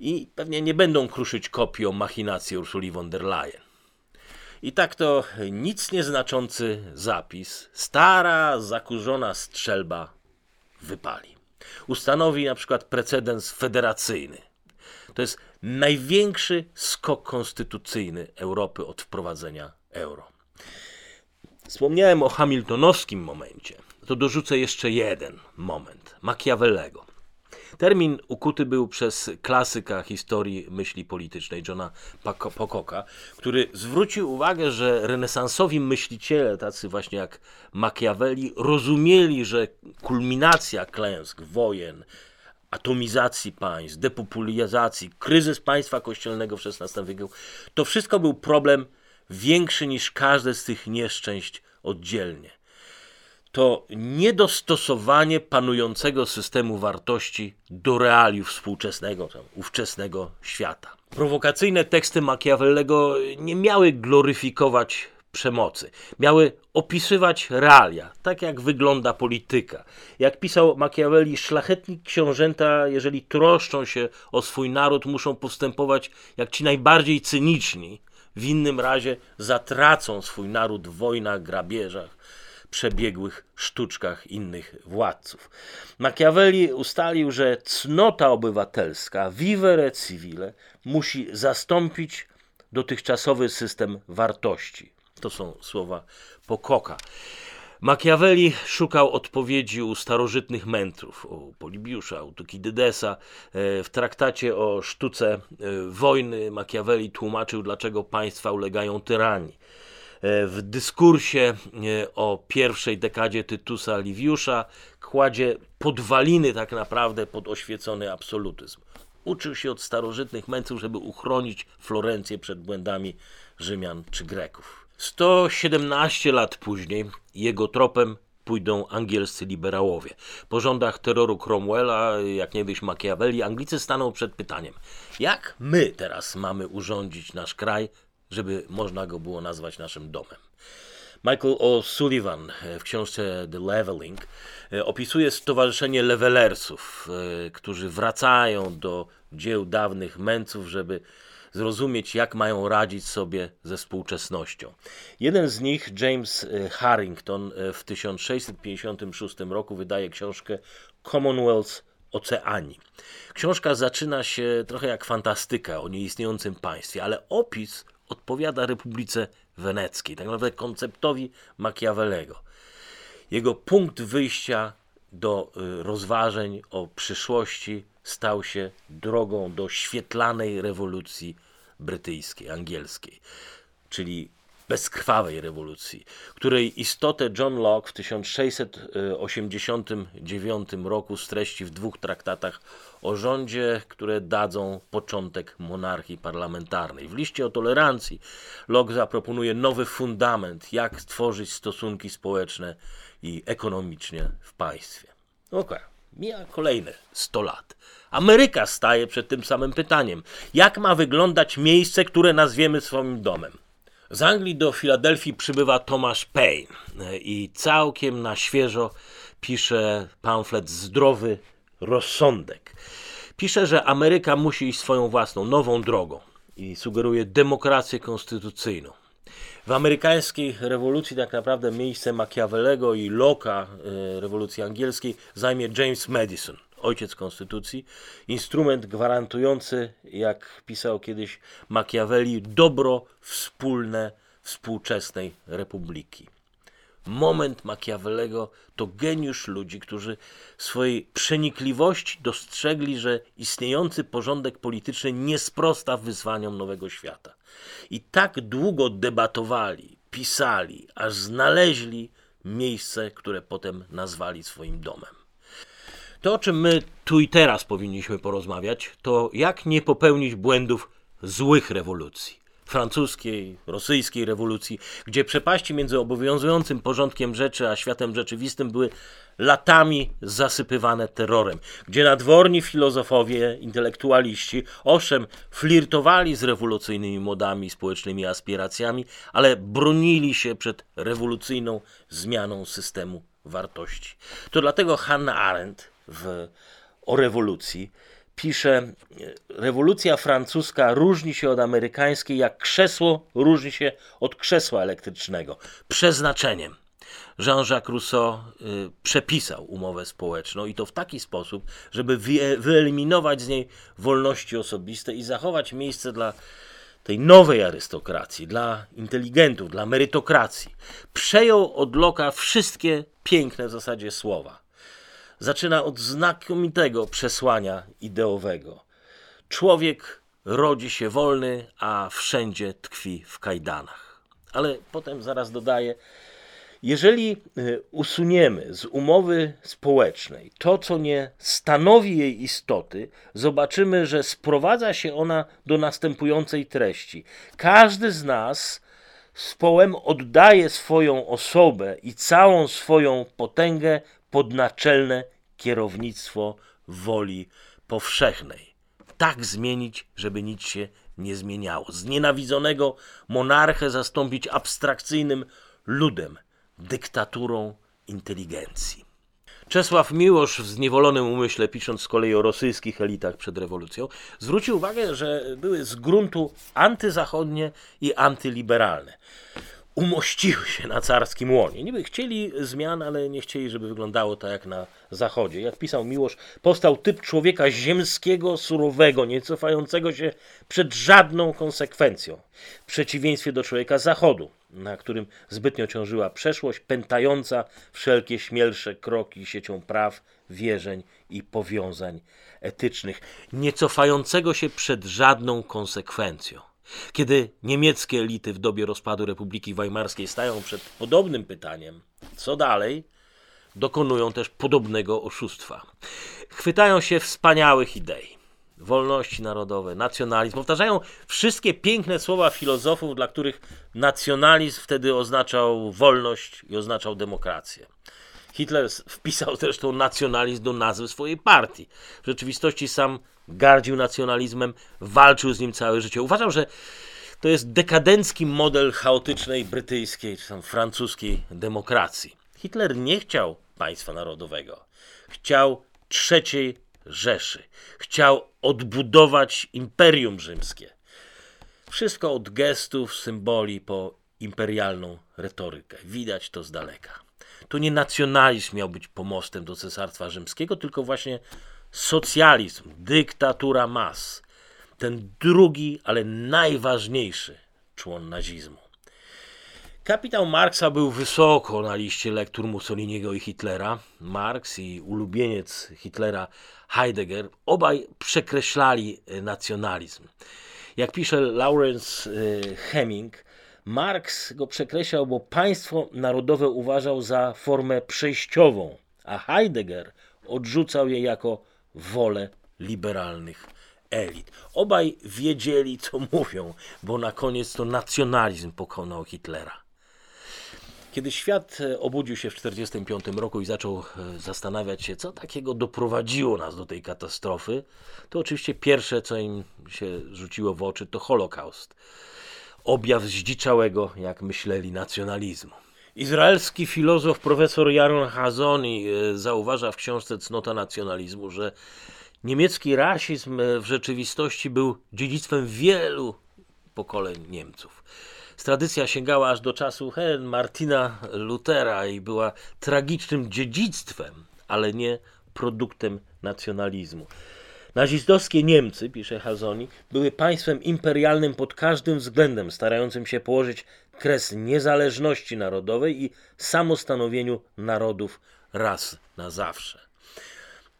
I 0.00 0.28
pewnie 0.34 0.62
nie 0.62 0.74
będą 0.74 1.08
kruszyć 1.08 1.48
kopii 1.48 1.86
o 1.86 1.92
machinacji 1.92 2.58
Ursuli 2.58 2.90
von 2.90 3.10
der 3.10 3.22
Leyen. 3.22 3.63
I 4.64 4.72
tak 4.72 4.94
to 4.94 5.24
nic 5.50 5.92
nieznaczący 5.92 6.84
zapis, 6.94 7.68
stara, 7.72 8.60
zakurzona 8.60 9.34
strzelba 9.34 10.12
wypali. 10.82 11.34
Ustanowi 11.86 12.44
na 12.44 12.54
przykład 12.54 12.84
precedens 12.84 13.50
federacyjny. 13.50 14.38
To 15.14 15.22
jest 15.22 15.38
największy 15.62 16.64
skok 16.74 17.22
konstytucyjny 17.22 18.26
Europy 18.36 18.86
od 18.86 19.02
wprowadzenia 19.02 19.72
euro. 19.90 20.28
Wspomniałem 21.68 22.22
o 22.22 22.28
hamiltonowskim 22.28 23.20
momencie. 23.24 23.74
To 24.06 24.16
dorzucę 24.16 24.58
jeszcze 24.58 24.90
jeden 24.90 25.38
moment 25.56 26.14
Machiavellego. 26.22 27.06
Termin 27.78 28.18
ukuty 28.28 28.66
był 28.66 28.88
przez 28.88 29.30
klasyka 29.42 30.02
historii 30.02 30.66
myśli 30.70 31.04
politycznej 31.04 31.62
Johna 31.68 31.90
Pococka, 32.56 33.04
który 33.36 33.68
zwrócił 33.72 34.32
uwagę, 34.32 34.70
że 34.70 35.06
renesansowi 35.06 35.80
myśliciele, 35.80 36.58
tacy 36.58 36.88
właśnie 36.88 37.18
jak 37.18 37.40
Machiavelli, 37.72 38.52
rozumieli, 38.56 39.44
że 39.44 39.68
kulminacja 40.02 40.86
klęsk, 40.86 41.42
wojen, 41.42 42.04
atomizacji 42.70 43.52
państw, 43.52 43.98
depopulizacji, 43.98 45.10
kryzys 45.18 45.60
państwa 45.60 46.00
kościelnego 46.00 46.56
w 46.56 46.62
XVI 46.66 47.04
wieku, 47.04 47.30
to 47.74 47.84
wszystko 47.84 48.20
był 48.20 48.34
problem 48.34 48.86
większy 49.30 49.86
niż 49.86 50.10
każde 50.10 50.54
z 50.54 50.64
tych 50.64 50.86
nieszczęść 50.86 51.62
oddzielnie 51.82 52.50
to 53.54 53.86
niedostosowanie 53.90 55.40
panującego 55.40 56.26
systemu 56.26 56.78
wartości 56.78 57.54
do 57.70 57.98
realiów 57.98 58.48
współczesnego, 58.48 59.28
ówczesnego 59.54 60.30
świata. 60.42 60.96
Prowokacyjne 61.10 61.84
teksty 61.84 62.20
Machiavellego 62.20 63.16
nie 63.38 63.56
miały 63.56 63.92
gloryfikować 63.92 65.08
przemocy. 65.32 65.90
Miały 66.18 66.52
opisywać 66.74 67.50
realia, 67.50 68.10
tak 68.22 68.42
jak 68.42 68.60
wygląda 68.60 69.12
polityka. 69.12 69.84
Jak 70.18 70.40
pisał 70.40 70.76
Machiavelli, 70.76 71.36
szlachetni 71.36 72.00
książęta, 72.04 72.88
jeżeli 72.88 73.22
troszczą 73.22 73.84
się 73.84 74.08
o 74.32 74.42
swój 74.42 74.70
naród, 74.70 75.06
muszą 75.06 75.36
postępować 75.36 76.10
jak 76.36 76.50
ci 76.50 76.64
najbardziej 76.64 77.20
cyniczni. 77.20 78.00
W 78.36 78.44
innym 78.44 78.80
razie 78.80 79.16
zatracą 79.38 80.22
swój 80.22 80.48
naród 80.48 80.88
w 80.88 80.96
wojnach, 80.96 81.42
grabieżach, 81.42 82.16
przebiegłych 82.74 83.44
sztuczkach 83.56 84.26
innych 84.26 84.76
władców. 84.86 85.50
Machiavelli 85.98 86.72
ustalił, 86.72 87.30
że 87.30 87.56
cnota 87.56 88.30
obywatelska, 88.30 89.30
vivere 89.30 89.92
civile, 89.92 90.52
musi 90.84 91.28
zastąpić 91.32 92.28
dotychczasowy 92.72 93.48
system 93.48 94.00
wartości. 94.08 94.92
To 95.20 95.30
są 95.30 95.54
słowa 95.60 96.04
Pokoka. 96.46 96.96
Machiavelli 97.80 98.52
szukał 98.66 99.10
odpowiedzi 99.10 99.82
u 99.82 99.94
starożytnych 99.94 100.66
mędrów, 100.66 101.26
u 101.26 101.54
Polibiusza, 101.58 102.22
u 102.22 102.32
Tukidydesa. 102.32 103.16
E, 103.52 103.82
w 103.82 103.90
traktacie 103.90 104.56
o 104.56 104.82
sztuce 104.82 105.34
e, 105.34 105.40
wojny 105.88 106.50
Machiavelli 106.50 107.10
tłumaczył, 107.10 107.62
dlaczego 107.62 108.04
państwa 108.04 108.52
ulegają 108.52 109.00
tyranii. 109.00 109.58
E, 110.24 110.46
w 110.46 110.62
dyskursie 110.62 111.40
e, 111.40 112.14
o 112.14 112.44
pierwszej 112.48 112.98
dekadzie 112.98 113.44
Tytusa 113.44 113.98
Liviusza 113.98 114.64
kładzie 115.00 115.56
podwaliny 115.78 116.52
tak 116.52 116.72
naprawdę 116.72 117.26
pod 117.26 117.48
oświecony 117.48 118.12
absolutyzm. 118.12 118.80
Uczył 119.24 119.54
się 119.54 119.70
od 119.70 119.82
starożytnych 119.82 120.48
mędrców, 120.48 120.80
żeby 120.80 120.98
uchronić 120.98 121.66
Florencję 121.78 122.38
przed 122.38 122.62
błędami 122.62 123.16
Rzymian 123.58 124.04
czy 124.10 124.24
Greków. 124.24 124.86
117 124.98 126.32
lat 126.32 126.56
później 126.56 127.04
jego 127.34 127.68
tropem 127.68 128.16
pójdą 128.44 128.88
angielscy 128.88 129.46
liberałowie. 129.46 130.10
Po 130.48 130.60
rządach 130.60 130.98
terroru 130.98 131.38
Cromwella, 131.38 132.20
jak 132.20 132.54
niegdyś 132.54 132.82
Machiavelli, 132.82 133.42
Anglicy 133.42 133.78
staną 133.78 134.12
przed 134.12 134.34
pytaniem, 134.34 134.74
jak 135.20 135.54
my 135.60 135.90
teraz 135.90 136.36
mamy 136.36 136.68
urządzić 136.68 137.32
nasz 137.32 137.54
kraj, 137.54 137.88
żeby 138.34 138.64
można 138.68 139.06
go 139.06 139.20
było 139.20 139.40
nazwać 139.40 139.78
naszym 139.78 140.10
domem. 140.10 140.38
Michael 141.24 141.54
O'Sullivan 141.54 142.52
w 142.78 142.82
książce 142.82 143.48
The 143.52 143.60
Leveling 143.60 144.26
e, 144.72 144.84
opisuje 144.84 145.30
stowarzyszenie 145.30 146.02
levelersów, 146.02 147.08
e, 147.46 147.50
którzy 147.50 147.88
wracają 147.88 148.78
do 148.78 149.06
dzieł 149.32 149.64
dawnych 149.64 150.18
męców, 150.18 150.66
żeby 150.66 151.00
zrozumieć, 151.52 152.14
jak 152.14 152.34
mają 152.34 152.68
radzić 152.68 153.04
sobie 153.04 153.50
ze 153.62 153.76
współczesnością. 153.76 154.72
Jeden 155.20 155.48
z 155.48 155.60
nich, 155.60 156.00
James 156.00 156.44
e, 156.44 156.68
Harrington, 156.68 157.52
w 157.72 157.84
1656 157.84 159.36
roku 159.40 159.76
wydaje 159.76 160.08
książkę 160.08 160.58
Commonwealth 161.10 161.84
Oceanii. 162.12 162.80
Książka 163.34 163.74
zaczyna 163.74 164.22
się 164.22 164.64
trochę 164.68 164.86
jak 164.86 165.04
fantastyka 165.04 165.80
o 165.80 165.88
nieistniejącym 165.88 166.54
państwie, 166.54 167.04
ale 167.04 167.28
opis 167.28 167.84
odpowiada 168.08 168.66
Republice 168.66 169.28
Weneckiej, 169.58 170.16
tak 170.16 170.26
naprawdę 170.26 170.50
konceptowi 170.50 171.30
Machiavellego. 171.58 172.42
Jego 173.30 173.54
punkt 173.54 174.02
wyjścia 174.02 174.72
do 175.12 175.52
y, 175.56 175.82
rozważań 175.82 176.62
o 176.70 176.86
przyszłości 176.86 177.84
stał 178.02 178.44
się 178.44 178.70
drogą 178.90 179.54
do 179.54 179.68
świetlanej 179.68 180.62
rewolucji 180.62 181.36
brytyjskiej, 181.80 182.50
angielskiej, 182.50 183.20
czyli 183.88 184.30
bezkrwawej 184.68 185.40
rewolucji, 185.40 186.04
której 186.34 186.80
istotę 186.80 187.30
John 187.38 187.56
Locke 187.56 187.90
w 187.90 187.92
1689 187.92 190.68
roku 190.84 191.16
streści 191.16 191.64
w 191.64 191.70
dwóch 191.70 191.98
traktatach 191.98 192.60
o 193.02 193.16
rządzie, 193.16 193.82
które 193.88 194.20
dadzą 194.20 194.80
początek 194.90 195.54
monarchii 195.58 196.18
parlamentarnej. 196.18 197.08
W 197.08 197.14
liście 197.14 197.46
o 197.46 197.50
tolerancji 197.50 198.20
Locke 198.68 198.94
zaproponuje 198.94 199.54
nowy 199.54 199.84
fundament, 199.84 200.72
jak 200.72 201.00
stworzyć 201.00 201.52
stosunki 201.52 202.10
społeczne 202.10 202.76
i 203.22 203.42
ekonomicznie 203.46 204.30
w 204.40 204.52
państwie. 204.52 205.08
Okej, 205.50 205.80
mija 206.12 206.44
kolejne 206.44 206.92
100 207.12 207.42
lat. 207.42 207.76
Ameryka 208.10 208.66
staje 208.66 209.06
przed 209.06 209.28
tym 209.28 209.44
samym 209.44 209.72
pytaniem. 209.72 210.22
Jak 210.54 210.78
ma 210.78 210.94
wyglądać 210.94 211.56
miejsce, 211.56 212.04
które 212.04 212.32
nazwiemy 212.32 212.80
swoim 212.80 213.22
domem? 213.22 213.63
Z 214.10 214.22
Anglii 214.22 214.56
do 214.56 214.72
Filadelfii 214.72 215.34
przybywa 215.34 215.78
Thomas 215.78 216.24
Paine 216.24 216.66
i 217.20 217.50
całkiem 217.54 218.22
na 218.22 218.36
świeżo 218.36 218.90
pisze 219.40 220.08
pamflet 220.22 220.70
Zdrowy 220.70 221.38
Rozsądek. 221.80 222.76
Pisze, 223.36 223.66
że 223.66 223.84
Ameryka 223.84 224.36
musi 224.36 224.68
iść 224.68 224.78
swoją 224.78 225.08
własną, 225.08 225.44
nową 225.44 225.82
drogą 225.82 226.20
i 226.56 226.76
sugeruje 226.76 227.24
demokrację 227.24 228.00
konstytucyjną. 228.00 228.92
W 229.66 229.72
amerykańskiej 229.72 230.56
rewolucji 230.60 231.16
tak 231.16 231.32
naprawdę 231.32 231.70
miejsce 231.70 232.12
Machiavellego 232.12 232.94
i 232.94 233.10
Locke'a 233.10 233.64
e, 234.16 234.20
rewolucji 234.20 234.62
angielskiej 234.62 235.16
zajmie 235.34 235.68
James 235.78 236.08
Madison 236.08 236.56
ojciec 236.84 237.14
konstytucji, 237.14 237.84
instrument 238.28 238.86
gwarantujący, 238.86 239.92
jak 240.04 240.62
pisał 240.66 241.00
kiedyś 241.00 241.38
Machiavelli, 241.68 242.42
dobro 242.42 243.04
wspólne 243.20 244.12
współczesnej 244.42 245.34
republiki. 245.46 246.28
Moment 247.06 247.64
Machiavellego 247.64 248.50
to 248.76 248.86
geniusz 248.86 249.48
ludzi, 249.48 249.80
którzy 249.80 250.16
swojej 250.58 251.06
przenikliwości 251.14 252.18
dostrzegli, 252.22 252.98
że 252.98 253.20
istniejący 253.36 254.04
porządek 254.04 254.58
polityczny 254.58 255.12
nie 255.12 255.38
sprosta 255.38 255.96
wyzwaniom 255.96 256.58
nowego 256.58 256.88
świata. 256.88 257.34
I 257.90 258.00
tak 258.00 258.40
długo 258.40 258.90
debatowali, 258.90 259.96
pisali, 260.10 260.88
aż 260.94 261.14
znaleźli 261.14 262.10
miejsce, 262.44 263.10
które 263.10 263.42
potem 263.42 263.84
nazwali 263.90 264.42
swoim 264.42 264.80
domem. 264.80 265.23
To, 266.24 266.34
o 266.34 266.38
czym 266.38 266.60
my 266.60 266.82
tu 267.04 267.20
i 267.20 267.28
teraz 267.28 267.64
powinniśmy 267.64 268.18
porozmawiać, 268.18 268.90
to 269.02 269.30
jak 269.32 269.66
nie 269.66 269.82
popełnić 269.82 270.34
błędów 270.34 270.90
złych 271.22 271.70
rewolucji. 271.70 272.38
Francuskiej, 272.64 273.56
rosyjskiej 273.66 274.24
rewolucji, 274.24 274.78
gdzie 275.06 275.24
przepaści 275.24 275.74
między 275.74 275.98
obowiązującym 275.98 276.80
porządkiem 276.80 277.34
rzeczy 277.34 277.68
a 277.68 277.76
światem 277.76 278.14
rzeczywistym 278.14 278.70
były 278.70 278.90
latami 279.38 280.10
zasypywane 280.22 281.08
terrorem, 281.08 281.58
gdzie 281.88 282.04
nadworni 282.04 282.62
filozofowie, 282.62 283.58
intelektualiści, 283.60 284.62
owszem, 284.84 285.26
flirtowali 285.50 286.36
z 286.36 286.42
rewolucyjnymi 286.42 287.20
modami, 287.20 287.70
społecznymi 287.70 288.26
aspiracjami, 288.26 289.04
ale 289.32 289.56
bronili 289.56 290.34
się 290.34 290.54
przed 290.54 290.84
rewolucyjną 290.96 291.80
zmianą 292.08 292.64
systemu 292.64 293.22
wartości. 293.44 294.16
To 294.50 294.60
dlatego 294.60 294.96
Hannah 294.96 295.38
Arendt 295.38 295.93
w, 296.08 296.48
o 297.06 297.16
rewolucji. 297.16 297.90
Pisze, 298.36 298.92
rewolucja 299.48 300.16
francuska 300.16 300.94
różni 300.94 301.34
się 301.34 301.50
od 301.50 301.58
amerykańskiej, 301.58 302.38
jak 302.38 302.58
krzesło 302.58 303.26
różni 303.34 303.72
się 303.72 303.92
od 304.20 304.36
krzesła 304.36 304.82
elektrycznego. 304.82 305.58
Przeznaczeniem. 305.88 306.76
Jean-Jacques 307.38 307.88
Rousseau 307.88 308.34
y, 308.34 308.90
przepisał 309.02 309.64
umowę 309.64 310.06
społeczną 310.06 310.66
i 310.66 310.74
to 310.74 310.86
w 310.86 310.92
taki 310.92 311.20
sposób, 311.20 311.64
żeby 311.92 312.16
wyeliminować 312.58 313.42
z 313.42 313.48
niej 313.48 313.68
wolności 313.98 314.56
osobiste 314.56 315.14
i 315.14 315.22
zachować 315.22 315.72
miejsce 315.72 316.12
dla 316.12 316.32
tej 317.02 317.18
nowej 317.18 317.62
arystokracji, 317.62 318.46
dla 318.46 318.86
inteligentów, 318.96 319.70
dla 319.70 319.86
merytokracji. 319.86 320.74
Przejął 321.12 321.74
od 321.74 321.96
Loka 321.96 322.30
wszystkie 322.30 323.04
piękne 323.22 323.68
w 323.68 323.70
zasadzie 323.70 324.10
słowa 324.10 324.63
zaczyna 325.38 325.84
od 325.84 326.00
znakomitego 326.00 327.06
przesłania 327.06 327.82
ideowego. 328.00 328.84
Człowiek 329.48 330.22
rodzi 330.44 330.90
się 330.90 331.08
wolny, 331.08 331.66
a 331.78 332.08
wszędzie 332.12 332.74
tkwi 332.74 333.24
w 333.26 333.38
kajdanach. 333.38 334.20
Ale 334.52 334.76
potem 334.92 335.22
zaraz 335.22 335.50
dodaje, 335.50 335.94
jeżeli 336.82 337.36
y, 337.58 337.82
usuniemy 337.90 338.74
z 338.74 338.84
umowy 338.84 339.52
społecznej 339.62 340.52
to, 340.58 340.78
co 340.78 340.98
nie 340.98 341.30
stanowi 341.38 342.18
jej 342.18 342.42
istoty, 342.42 343.08
zobaczymy, 343.34 344.06
że 344.06 344.22
sprowadza 344.22 344.94
się 344.94 345.14
ona 345.14 345.44
do 345.66 345.78
następującej 345.78 346.66
treści. 346.66 347.24
Każdy 347.56 348.12
z 348.12 348.24
nas 348.24 348.80
z 349.34 349.54
połem 349.54 349.94
oddaje 349.94 350.70
swoją 350.70 351.26
osobę 351.26 351.96
i 352.02 352.14
całą 352.14 352.68
swoją 352.68 353.24
potęgę 353.36 354.00
pod 354.34 354.52
naczelne 354.52 355.24
kierownictwo 355.56 356.56
woli 356.88 357.48
powszechnej. 357.86 358.74
Tak 359.18 359.44
zmienić, 359.44 360.06
żeby 360.16 360.42
nic 360.42 360.62
się 360.62 360.88
nie 361.18 361.36
zmieniało. 361.36 361.86
Znienawidzonego 361.88 362.96
monarchę 363.28 363.90
zastąpić 363.90 364.48
abstrakcyjnym 364.48 365.44
ludem, 365.86 366.38
dyktaturą 366.78 367.74
inteligencji. 368.08 369.04
Czesław 369.68 370.10
Miłosz 370.12 370.60
w 370.60 370.66
zniewolonym 370.66 371.26
umyśle, 371.26 371.68
pisząc 371.68 372.00
z 372.00 372.08
kolei 372.08 372.34
o 372.34 372.42
rosyjskich 372.42 373.00
elitach 373.00 373.36
przed 373.36 373.58
rewolucją, 373.58 374.08
zwrócił 374.38 374.76
uwagę, 374.76 375.14
że 375.14 375.44
były 375.56 375.84
z 375.84 375.94
gruntu 375.94 376.52
antyzachodnie 376.74 377.72
i 378.00 378.14
antyliberalne 378.14 379.18
umościły 379.94 380.66
się 380.66 380.88
na 380.88 381.00
carskim 381.00 381.52
łonie. 381.52 381.84
Niby 381.84 382.04
chcieli 382.04 382.52
zmian, 382.60 383.02
ale 383.02 383.28
nie 383.28 383.40
chcieli, 383.40 383.70
żeby 383.70 383.88
wyglądało 383.88 384.36
tak 384.36 384.50
jak 384.50 384.66
na 384.66 384.86
zachodzie. 385.10 385.60
Jak 385.60 385.78
pisał 385.78 386.04
Miłosz, 386.04 386.36
powstał 386.62 386.96
typ 386.96 387.20
człowieka 387.20 387.70
ziemskiego, 387.70 388.56
surowego, 388.56 389.24
nie 389.24 389.40
cofającego 389.40 390.12
się 390.12 390.32
przed 390.68 390.94
żadną 390.94 391.52
konsekwencją. 391.52 392.38
W 392.82 392.84
przeciwieństwie 392.84 393.52
do 393.52 393.62
człowieka 393.62 393.98
zachodu, 393.98 394.50
na 394.70 394.96
którym 394.96 395.26
zbytnio 395.48 395.86
ciążyła 395.86 396.30
przeszłość, 396.30 396.80
pętająca 396.80 397.64
wszelkie 397.92 398.38
śmielsze 398.38 398.94
kroki 398.94 399.46
siecią 399.46 399.80
praw, 399.80 400.22
wierzeń 400.50 401.02
i 401.30 401.42
powiązań 401.42 402.20
etycznych, 402.60 403.20
nie 403.52 403.72
cofającego 403.72 404.54
się 404.54 404.70
przed 404.70 405.04
żadną 405.04 405.62
konsekwencją. 405.62 406.73
Kiedy 407.12 407.50
niemieckie 407.62 408.18
elity 408.18 408.52
w 408.52 408.58
dobie 408.58 408.86
rozpadu 408.86 409.26
Republiki 409.26 409.74
Weimarskiej 409.74 410.26
stają 410.26 410.62
przed 410.62 410.80
podobnym 410.80 411.44
pytaniem, 411.44 412.00
co 412.36 412.56
dalej, 412.56 413.04
dokonują 413.76 414.32
też 414.32 414.48
podobnego 414.48 415.22
oszustwa. 415.22 415.86
Chwytają 416.48 417.00
się 417.00 417.20
wspaniałych 417.20 417.96
idei. 417.96 418.38
Wolności 418.78 419.42
narodowe, 419.42 419.94
nacjonalizm. 419.94 420.56
Powtarzają 420.56 421.00
wszystkie 421.26 421.74
piękne 421.74 422.18
słowa 422.18 422.50
filozofów, 422.50 423.14
dla 423.14 423.28
których 423.28 423.60
nacjonalizm 423.94 424.80
wtedy 424.80 425.14
oznaczał 425.14 425.92
wolność 425.92 426.62
i 426.68 426.76
oznaczał 426.76 427.14
demokrację. 427.14 427.86
Hitler 428.54 428.90
wpisał 428.90 429.56
zresztą 429.60 429.92
nacjonalizm 429.92 430.62
do 430.62 430.72
nazwy 430.72 431.08
swojej 431.08 431.36
partii. 431.36 431.88
W 432.22 432.26
rzeczywistości 432.26 432.88
sam 432.88 433.18
gardził 433.48 433.96
nacjonalizmem, 433.96 434.74
walczył 435.00 435.52
z 435.52 435.60
nim 435.60 435.72
całe 435.72 436.00
życie. 436.00 436.22
Uważam, 436.22 436.50
że 436.50 436.66
to 437.40 437.48
jest 437.48 437.72
dekadencki 437.72 438.46
model 438.46 438.92
chaotycznej 438.92 439.64
brytyjskiej 439.64 440.36
czy 440.36 440.48
tam 440.48 440.62
francuskiej 440.62 441.42
demokracji. 441.50 442.36
Hitler 442.56 442.96
nie 442.96 443.20
chciał 443.20 443.56
państwa 443.78 444.12
narodowego. 444.12 444.84
Chciał 445.28 445.84
trzeciej 446.08 446.84
Rzeszy. 447.06 447.62
Chciał 447.98 448.48
odbudować 448.62 449.68
Imperium 449.72 450.40
Rzymskie. 450.40 450.90
Wszystko 451.90 452.32
od 452.32 452.50
gestów, 452.50 453.14
symboli 453.14 453.80
po 453.80 454.14
imperialną 454.40 455.18
retorykę. 455.36 455.96
Widać 456.04 456.50
to 456.50 456.62
z 456.62 456.70
daleka. 456.70 457.23
To 457.68 457.78
nie 457.78 457.90
nacjonalizm 457.90 458.76
miał 458.76 458.88
być 458.88 459.08
pomostem 459.08 459.64
do 459.64 459.76
Cesarstwa 459.76 460.30
Rzymskiego, 460.30 460.76
tylko 460.76 461.02
właśnie 461.02 461.38
socjalizm, 461.90 462.90
dyktatura 462.96 463.86
mas. 463.86 464.42
Ten 464.98 465.30
drugi, 465.40 466.00
ale 466.04 466.24
najważniejszy 466.24 467.58
człon 467.96 468.28
nazizmu. 468.28 468.84
Kapitał 470.04 470.46
Marksa 470.46 470.90
był 470.90 471.10
wysoko 471.10 471.82
na 471.82 471.94
liście 471.94 472.32
lektur 472.32 472.64
Mussoliniego 472.64 473.32
i 473.32 473.40
Hitlera. 473.40 473.98
Marx 474.20 474.78
i 474.78 475.00
ulubieniec 475.00 475.92
Hitlera 475.96 476.48
Heidegger 476.88 477.48
obaj 477.66 478.06
przekreślali 478.18 479.20
nacjonalizm. 479.42 480.28
Jak 480.96 481.12
pisze 481.12 481.40
Lawrence 481.40 482.30
y, 482.30 482.76
Hemming, 482.76 483.44
Marx 483.84 484.52
go 484.52 484.66
przekreślał, 484.66 485.26
bo 485.26 485.40
państwo 485.40 486.08
narodowe 486.12 486.68
uważał 486.68 487.22
za 487.22 487.52
formę 487.52 488.00
przejściową, 488.02 488.96
a 489.24 489.38
Heidegger 489.38 490.12
odrzucał 490.46 491.08
je 491.08 491.20
jako 491.20 491.62
wolę 491.94 492.48
liberalnych 492.80 493.66
elit. 494.10 494.50
Obaj 494.74 495.16
wiedzieli, 495.24 495.98
co 495.98 496.18
mówią, 496.32 496.74
bo 497.02 497.18
na 497.18 497.32
koniec 497.32 497.72
to 497.72 497.84
nacjonalizm 497.84 498.72
pokonał 498.72 499.24
Hitlera. 499.24 499.84
Kiedy 501.12 501.30
świat 501.30 501.78
e, 501.80 502.00
obudził 502.00 502.36
się 502.36 502.50
w 502.50 502.54
1945 502.54 503.40
roku 503.40 503.60
i 503.60 503.66
zaczął 503.66 503.98
e, 503.98 504.38
zastanawiać 504.38 505.02
się, 505.02 505.16
co 505.16 505.32
takiego 505.32 505.74
doprowadziło 505.74 506.56
nas 506.56 506.76
do 506.76 506.86
tej 506.86 507.02
katastrofy, 507.02 507.84
to 508.30 508.38
oczywiście 508.38 508.74
pierwsze, 508.74 509.22
co 509.22 509.36
im 509.36 509.64
się 509.88 510.06
rzuciło 510.32 510.74
w 510.74 510.82
oczy, 510.82 511.06
to 511.06 511.18
Holokaust. 511.18 511.94
Objaw 512.84 513.22
zdziczałego, 513.22 514.10
jak 514.16 514.42
myśleli, 514.42 514.92
nacjonalizmu. 514.92 515.70
Izraelski 516.16 516.86
filozof 516.86 517.38
profesor 517.38 517.90
Jaron 517.90 518.28
Hazoni 518.28 519.06
e, 519.08 519.38
zauważa 519.38 519.92
w 519.92 519.96
książce 519.96 520.38
Cnota 520.38 520.74
nacjonalizmu, 520.74 521.50
że 521.50 521.72
niemiecki 522.44 522.96
rasizm 522.96 523.60
w 523.80 523.84
rzeczywistości 523.84 524.70
był 524.70 524.96
dziedzictwem 525.12 525.66
wielu 525.66 526.34
pokoleń 526.94 527.46
Niemców. 527.48 528.04
Tradycja 528.64 529.06
sięgała 529.06 529.50
aż 529.50 529.60
do 529.60 529.72
czasu 529.72 530.10
he, 530.10 530.38
Martina 530.38 531.18
Lutera 531.32 532.06
i 532.06 532.20
była 532.20 532.52
tragicznym 532.80 533.50
dziedzictwem, 533.50 534.34
ale 534.68 534.92
nie 534.92 535.18
produktem 535.54 536.20
nacjonalizmu. 536.42 537.26
Nazistowskie 537.94 538.62
Niemcy, 538.62 539.10
pisze 539.10 539.40
Hazoni, 539.40 539.88
były 540.12 540.32
państwem 540.32 540.82
imperialnym 540.82 541.54
pod 541.54 541.74
każdym 541.74 542.18
względem, 542.18 542.70
starającym 542.70 543.26
się 543.26 543.40
położyć 543.40 543.84
kres 544.18 544.52
niezależności 544.52 545.56
narodowej 545.56 546.22
i 546.24 546.30
samostanowieniu 546.56 547.60
narodów 547.76 548.40
raz 548.72 549.18
na 549.36 549.50
zawsze 549.50 550.03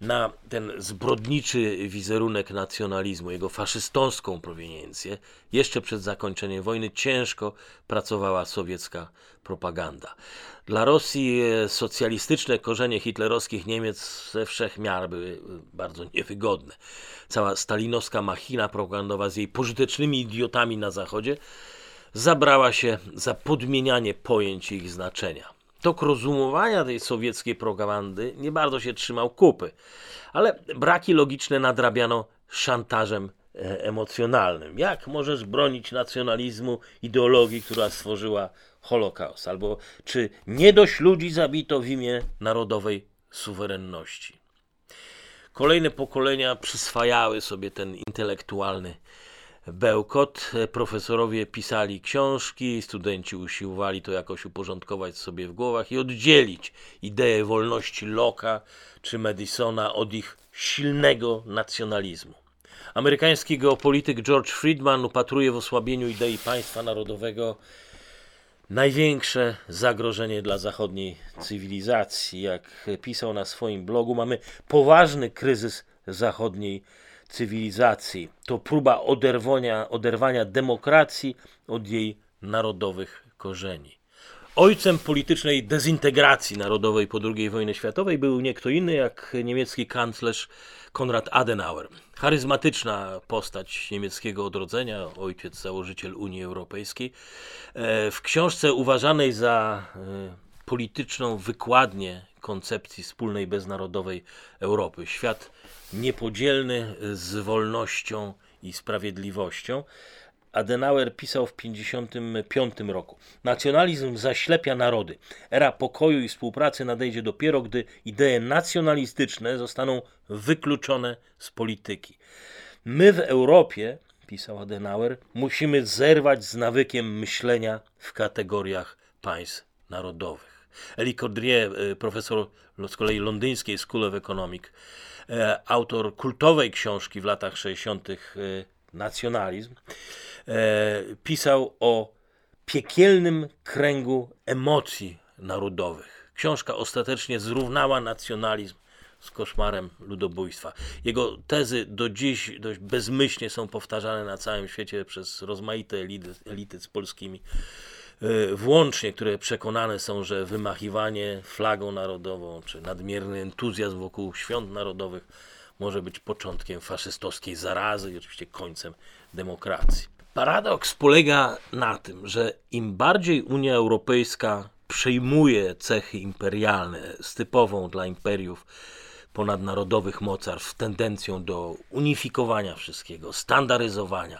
na 0.00 0.32
ten 0.48 0.72
zbrodniczy 0.78 1.88
wizerunek 1.88 2.50
nacjonalizmu, 2.50 3.30
jego 3.30 3.48
faszystowską 3.48 4.40
proweniencję, 4.40 5.18
jeszcze 5.52 5.80
przed 5.80 6.02
zakończeniem 6.02 6.62
wojny 6.62 6.90
ciężko 6.90 7.52
pracowała 7.86 8.44
sowiecka 8.44 9.08
propaganda. 9.44 10.14
Dla 10.66 10.84
Rosji 10.84 11.42
e, 11.42 11.68
socjalistyczne 11.68 12.58
korzenie 12.58 13.00
hitlerowskich 13.00 13.66
Niemiec 13.66 14.30
ze 14.32 14.46
wszech 14.46 14.78
miar 14.78 15.08
były 15.08 15.32
e, 15.32 15.60
bardzo 15.72 16.04
niewygodne. 16.14 16.74
Cała 17.28 17.56
stalinowska 17.56 18.22
machina 18.22 18.68
propagandowa 18.68 19.30
z 19.30 19.36
jej 19.36 19.48
pożytecznymi 19.48 20.20
idiotami 20.20 20.76
na 20.78 20.90
zachodzie 20.90 21.36
zabrała 22.12 22.72
się 22.72 22.98
za 23.14 23.34
podmienianie 23.34 24.14
pojęć 24.14 24.72
i 24.72 24.76
ich 24.76 24.90
znaczenia 24.90 25.53
tok 25.84 26.02
rozumowania 26.02 26.84
tej 26.84 27.00
sowieckiej 27.00 27.54
propagandy 27.54 28.34
nie 28.36 28.52
bardzo 28.52 28.80
się 28.80 28.94
trzymał 28.94 29.30
kupy, 29.30 29.70
ale 30.32 30.58
braki 30.76 31.12
logiczne 31.12 31.58
nadrabiano 31.58 32.26
szantażem 32.48 33.30
e, 33.54 33.84
emocjonalnym. 33.84 34.78
Jak 34.78 35.06
możesz 35.06 35.44
bronić 35.44 35.92
nacjonalizmu, 35.92 36.78
ideologii, 37.02 37.62
która 37.62 37.90
stworzyła 37.90 38.48
Holokaust? 38.80 39.48
Albo 39.48 39.76
czy 40.04 40.30
nie 40.46 40.72
dość 40.72 41.00
ludzi 41.00 41.30
zabito 41.30 41.80
w 41.80 41.86
imię 41.86 42.22
narodowej 42.40 43.08
suwerenności? 43.30 44.36
Kolejne 45.52 45.90
pokolenia 45.90 46.56
przyswajały 46.56 47.40
sobie 47.40 47.70
ten 47.70 47.96
intelektualny 47.96 48.94
bełkot. 49.66 50.50
Profesorowie 50.72 51.46
pisali 51.46 52.00
książki, 52.00 52.82
studenci 52.82 53.36
usiłowali 53.36 54.02
to 54.02 54.12
jakoś 54.12 54.44
uporządkować 54.44 55.18
sobie 55.18 55.48
w 55.48 55.52
głowach 55.52 55.92
i 55.92 55.98
oddzielić 55.98 56.72
ideę 57.02 57.44
wolności 57.44 58.06
Locke'a 58.06 58.60
czy 59.02 59.18
Madisona 59.18 59.94
od 59.94 60.12
ich 60.12 60.38
silnego 60.52 61.42
nacjonalizmu. 61.46 62.34
Amerykański 62.94 63.58
geopolityk 63.58 64.22
George 64.22 64.50
Friedman 64.50 65.04
upatruje 65.04 65.52
w 65.52 65.56
osłabieniu 65.56 66.08
idei 66.08 66.38
państwa 66.38 66.82
narodowego 66.82 67.56
największe 68.70 69.56
zagrożenie 69.68 70.42
dla 70.42 70.58
zachodniej 70.58 71.16
cywilizacji. 71.40 72.42
Jak 72.42 72.90
pisał 73.02 73.32
na 73.32 73.44
swoim 73.44 73.86
blogu, 73.86 74.14
mamy 74.14 74.38
poważny 74.68 75.30
kryzys 75.30 75.84
zachodniej 76.06 76.74
cywilizacji 76.74 77.03
cywilizacji. 77.34 78.28
To 78.46 78.58
próba 78.58 79.00
oderwania, 79.00 79.88
oderwania 79.88 80.44
demokracji 80.44 81.36
od 81.68 81.88
jej 81.88 82.18
narodowych 82.42 83.24
korzeni. 83.36 83.98
Ojcem 84.56 84.98
politycznej 84.98 85.64
dezintegracji 85.64 86.58
narodowej 86.58 87.06
po 87.06 87.18
II 87.36 87.50
wojnie 87.50 87.74
światowej 87.74 88.18
był 88.18 88.40
nie 88.40 88.54
kto 88.54 88.68
inny 88.68 88.92
jak 88.92 89.36
niemiecki 89.44 89.86
kanclerz 89.86 90.48
Konrad 90.92 91.28
Adenauer. 91.32 91.88
Charyzmatyczna 92.16 93.20
postać 93.28 93.90
niemieckiego 93.90 94.46
odrodzenia, 94.46 95.06
ojciec 95.16 95.60
założyciel 95.60 96.14
Unii 96.14 96.42
Europejskiej. 96.42 97.12
E, 97.74 98.10
w 98.10 98.20
książce 98.20 98.72
uważanej 98.72 99.32
za 99.32 99.86
e, 99.96 99.98
polityczną 100.64 101.36
wykładnię 101.36 102.26
koncepcji 102.40 103.04
wspólnej 103.04 103.46
beznarodowej 103.46 104.24
Europy. 104.60 105.06
Świat 105.06 105.50
niepodzielny 105.92 106.94
z 107.12 107.34
wolnością 107.34 108.34
i 108.62 108.72
sprawiedliwością. 108.72 109.84
Adenauer 110.52 111.16
pisał 111.16 111.46
w 111.46 111.52
1955 111.52 112.92
roku. 112.92 113.16
Nacjonalizm 113.44 114.16
zaślepia 114.16 114.74
narody. 114.74 115.18
Era 115.50 115.72
pokoju 115.72 116.20
i 116.20 116.28
współpracy 116.28 116.84
nadejdzie 116.84 117.22
dopiero, 117.22 117.62
gdy 117.62 117.84
idee 118.04 118.40
nacjonalistyczne 118.40 119.58
zostaną 119.58 120.02
wykluczone 120.28 121.16
z 121.38 121.50
polityki. 121.50 122.18
My 122.84 123.12
w 123.12 123.18
Europie, 123.18 123.98
pisał 124.26 124.58
Adenauer, 124.58 125.16
musimy 125.34 125.86
zerwać 125.86 126.44
z 126.44 126.54
nawykiem 126.54 127.18
myślenia 127.18 127.80
w 127.98 128.12
kategoriach 128.12 128.96
państw 129.20 129.64
narodowych. 129.90 130.53
Eli 130.96 131.14
Cordrier, 131.14 131.80
y, 131.80 131.96
profesor 131.96 132.46
z 132.88 132.96
kolei 132.96 133.18
londyńskiej 133.18 133.78
School 133.78 134.04
of 134.04 134.14
Economics, 134.14 134.70
e, 135.30 135.60
autor 135.66 136.16
kultowej 136.16 136.70
książki 136.70 137.20
w 137.20 137.24
latach 137.24 137.56
60. 137.56 138.36
Y, 138.36 138.64
Nacjonalizm, 138.92 139.74
e, 140.48 141.02
pisał 141.24 141.74
o 141.80 142.12
piekielnym 142.66 143.48
kręgu 143.64 144.30
emocji 144.46 145.18
narodowych. 145.38 146.30
Książka 146.34 146.74
ostatecznie 146.74 147.40
zrównała 147.40 148.00
nacjonalizm 148.00 148.74
z 149.20 149.30
koszmarem 149.30 149.90
ludobójstwa. 150.00 150.72
Jego 151.04 151.38
tezy 151.46 151.84
do 151.86 152.08
dziś 152.08 152.60
dość 152.60 152.78
bezmyślnie 152.78 153.50
są 153.50 153.68
powtarzane 153.68 154.24
na 154.24 154.36
całym 154.36 154.68
świecie 154.68 155.04
przez 155.04 155.42
rozmaite 155.42 155.96
elity, 155.96 156.34
elity 156.46 156.80
z 156.80 156.88
polskimi 156.88 157.40
E, 157.40 157.93
włącznie, 158.54 159.12
które 159.12 159.38
przekonane 159.38 159.98
są, 159.98 160.24
że 160.24 160.44
wymachiwanie 160.44 161.40
flagą 161.44 161.92
narodową 161.92 162.62
czy 162.64 162.80
nadmierny 162.80 163.40
entuzjazm 163.40 163.98
wokół 163.98 164.34
świąt 164.34 164.70
narodowych 164.70 165.28
może 165.80 166.02
być 166.02 166.18
początkiem 166.18 166.80
faszystowskiej 166.80 167.56
zarazy 167.56 168.12
i 168.12 168.18
oczywiście 168.18 168.46
końcem 168.46 168.94
demokracji. 169.34 170.08
Paradoks 170.34 170.94
polega 170.94 171.56
na 171.72 171.98
tym, 171.98 172.28
że 172.28 172.52
im 172.70 172.96
bardziej 172.96 173.42
Unia 173.42 173.74
Europejska 173.74 174.68
przejmuje 174.88 175.74
cechy 175.74 176.18
imperialne 176.18 177.16
z 177.20 177.34
typową 177.34 177.88
dla 177.88 178.06
imperiów 178.06 178.66
ponadnarodowych 179.32 180.20
mocarstw 180.20 180.74
tendencją 180.74 181.44
do 181.44 181.74
unifikowania 181.90 182.74
wszystkiego, 182.74 183.32
standaryzowania 183.32 184.36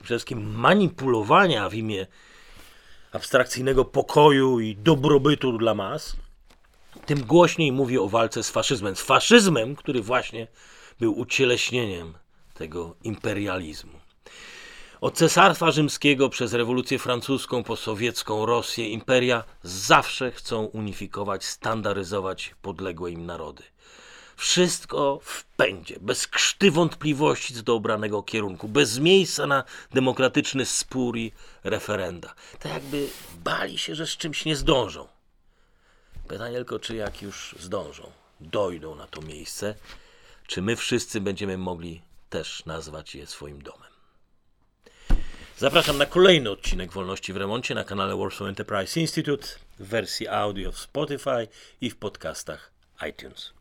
i 0.00 0.04
przede 0.04 0.18
wszystkim 0.18 0.54
manipulowania 0.54 1.68
w 1.68 1.74
imię 1.74 2.06
abstrakcyjnego 3.12 3.84
pokoju 3.84 4.60
i 4.60 4.76
dobrobytu 4.76 5.58
dla 5.58 5.74
mas, 5.74 6.16
tym 7.06 7.24
głośniej 7.24 7.72
mówi 7.72 7.98
o 7.98 8.08
walce 8.08 8.42
z 8.42 8.50
faszyzmem. 8.50 8.96
Z 8.96 9.00
faszyzmem, 9.00 9.76
który 9.76 10.02
właśnie 10.02 10.46
był 11.00 11.18
ucieleśnieniem 11.18 12.14
tego 12.54 12.96
imperializmu. 13.04 13.98
Od 15.00 15.14
cesarstwa 15.14 15.70
rzymskiego 15.70 16.28
przez 16.28 16.52
rewolucję 16.52 16.98
francuską 16.98 17.64
po 17.64 17.76
sowiecką 17.76 18.46
Rosję 18.46 18.88
imperia 18.88 19.44
zawsze 19.62 20.32
chcą 20.32 20.64
unifikować, 20.64 21.44
standaryzować 21.44 22.54
podległe 22.62 23.10
im 23.10 23.26
narody. 23.26 23.62
Wszystko 24.38 25.20
w 25.22 25.44
pędzie, 25.44 25.96
bez 26.00 26.26
krzty 26.26 26.70
wątpliwości 26.70 27.54
co 27.54 27.62
do 27.62 27.74
obranego 27.74 28.22
kierunku, 28.22 28.68
bez 28.68 28.98
miejsca 28.98 29.46
na 29.46 29.64
demokratyczny 29.94 30.66
spór 30.66 31.16
i 31.16 31.32
referenda. 31.64 32.34
Tak 32.58 32.72
jakby 32.72 33.08
bali 33.44 33.78
się, 33.78 33.94
że 33.94 34.06
z 34.06 34.16
czymś 34.16 34.44
nie 34.44 34.56
zdążą. 34.56 35.08
Pytanie 36.28 36.56
tylko, 36.56 36.78
czy 36.78 36.96
jak 36.96 37.22
już 37.22 37.54
zdążą, 37.60 38.12
dojdą 38.40 38.94
na 38.94 39.06
to 39.06 39.20
miejsce, 39.20 39.74
czy 40.46 40.62
my 40.62 40.76
wszyscy 40.76 41.20
będziemy 41.20 41.58
mogli 41.58 42.02
też 42.30 42.66
nazwać 42.66 43.14
je 43.14 43.26
swoim 43.26 43.62
domem. 43.62 43.90
Zapraszam 45.56 45.98
na 45.98 46.06
kolejny 46.06 46.50
odcinek 46.50 46.92
Wolności 46.92 47.32
w 47.32 47.36
Remoncie 47.36 47.74
na 47.74 47.84
kanale 47.84 48.16
Warsaw 48.16 48.48
Enterprise 48.48 49.00
Institute 49.00 49.48
w 49.78 49.88
wersji 49.88 50.28
audio 50.28 50.72
w 50.72 50.78
Spotify 50.78 51.48
i 51.80 51.90
w 51.90 51.96
podcastach 51.96 52.70
iTunes. 53.08 53.57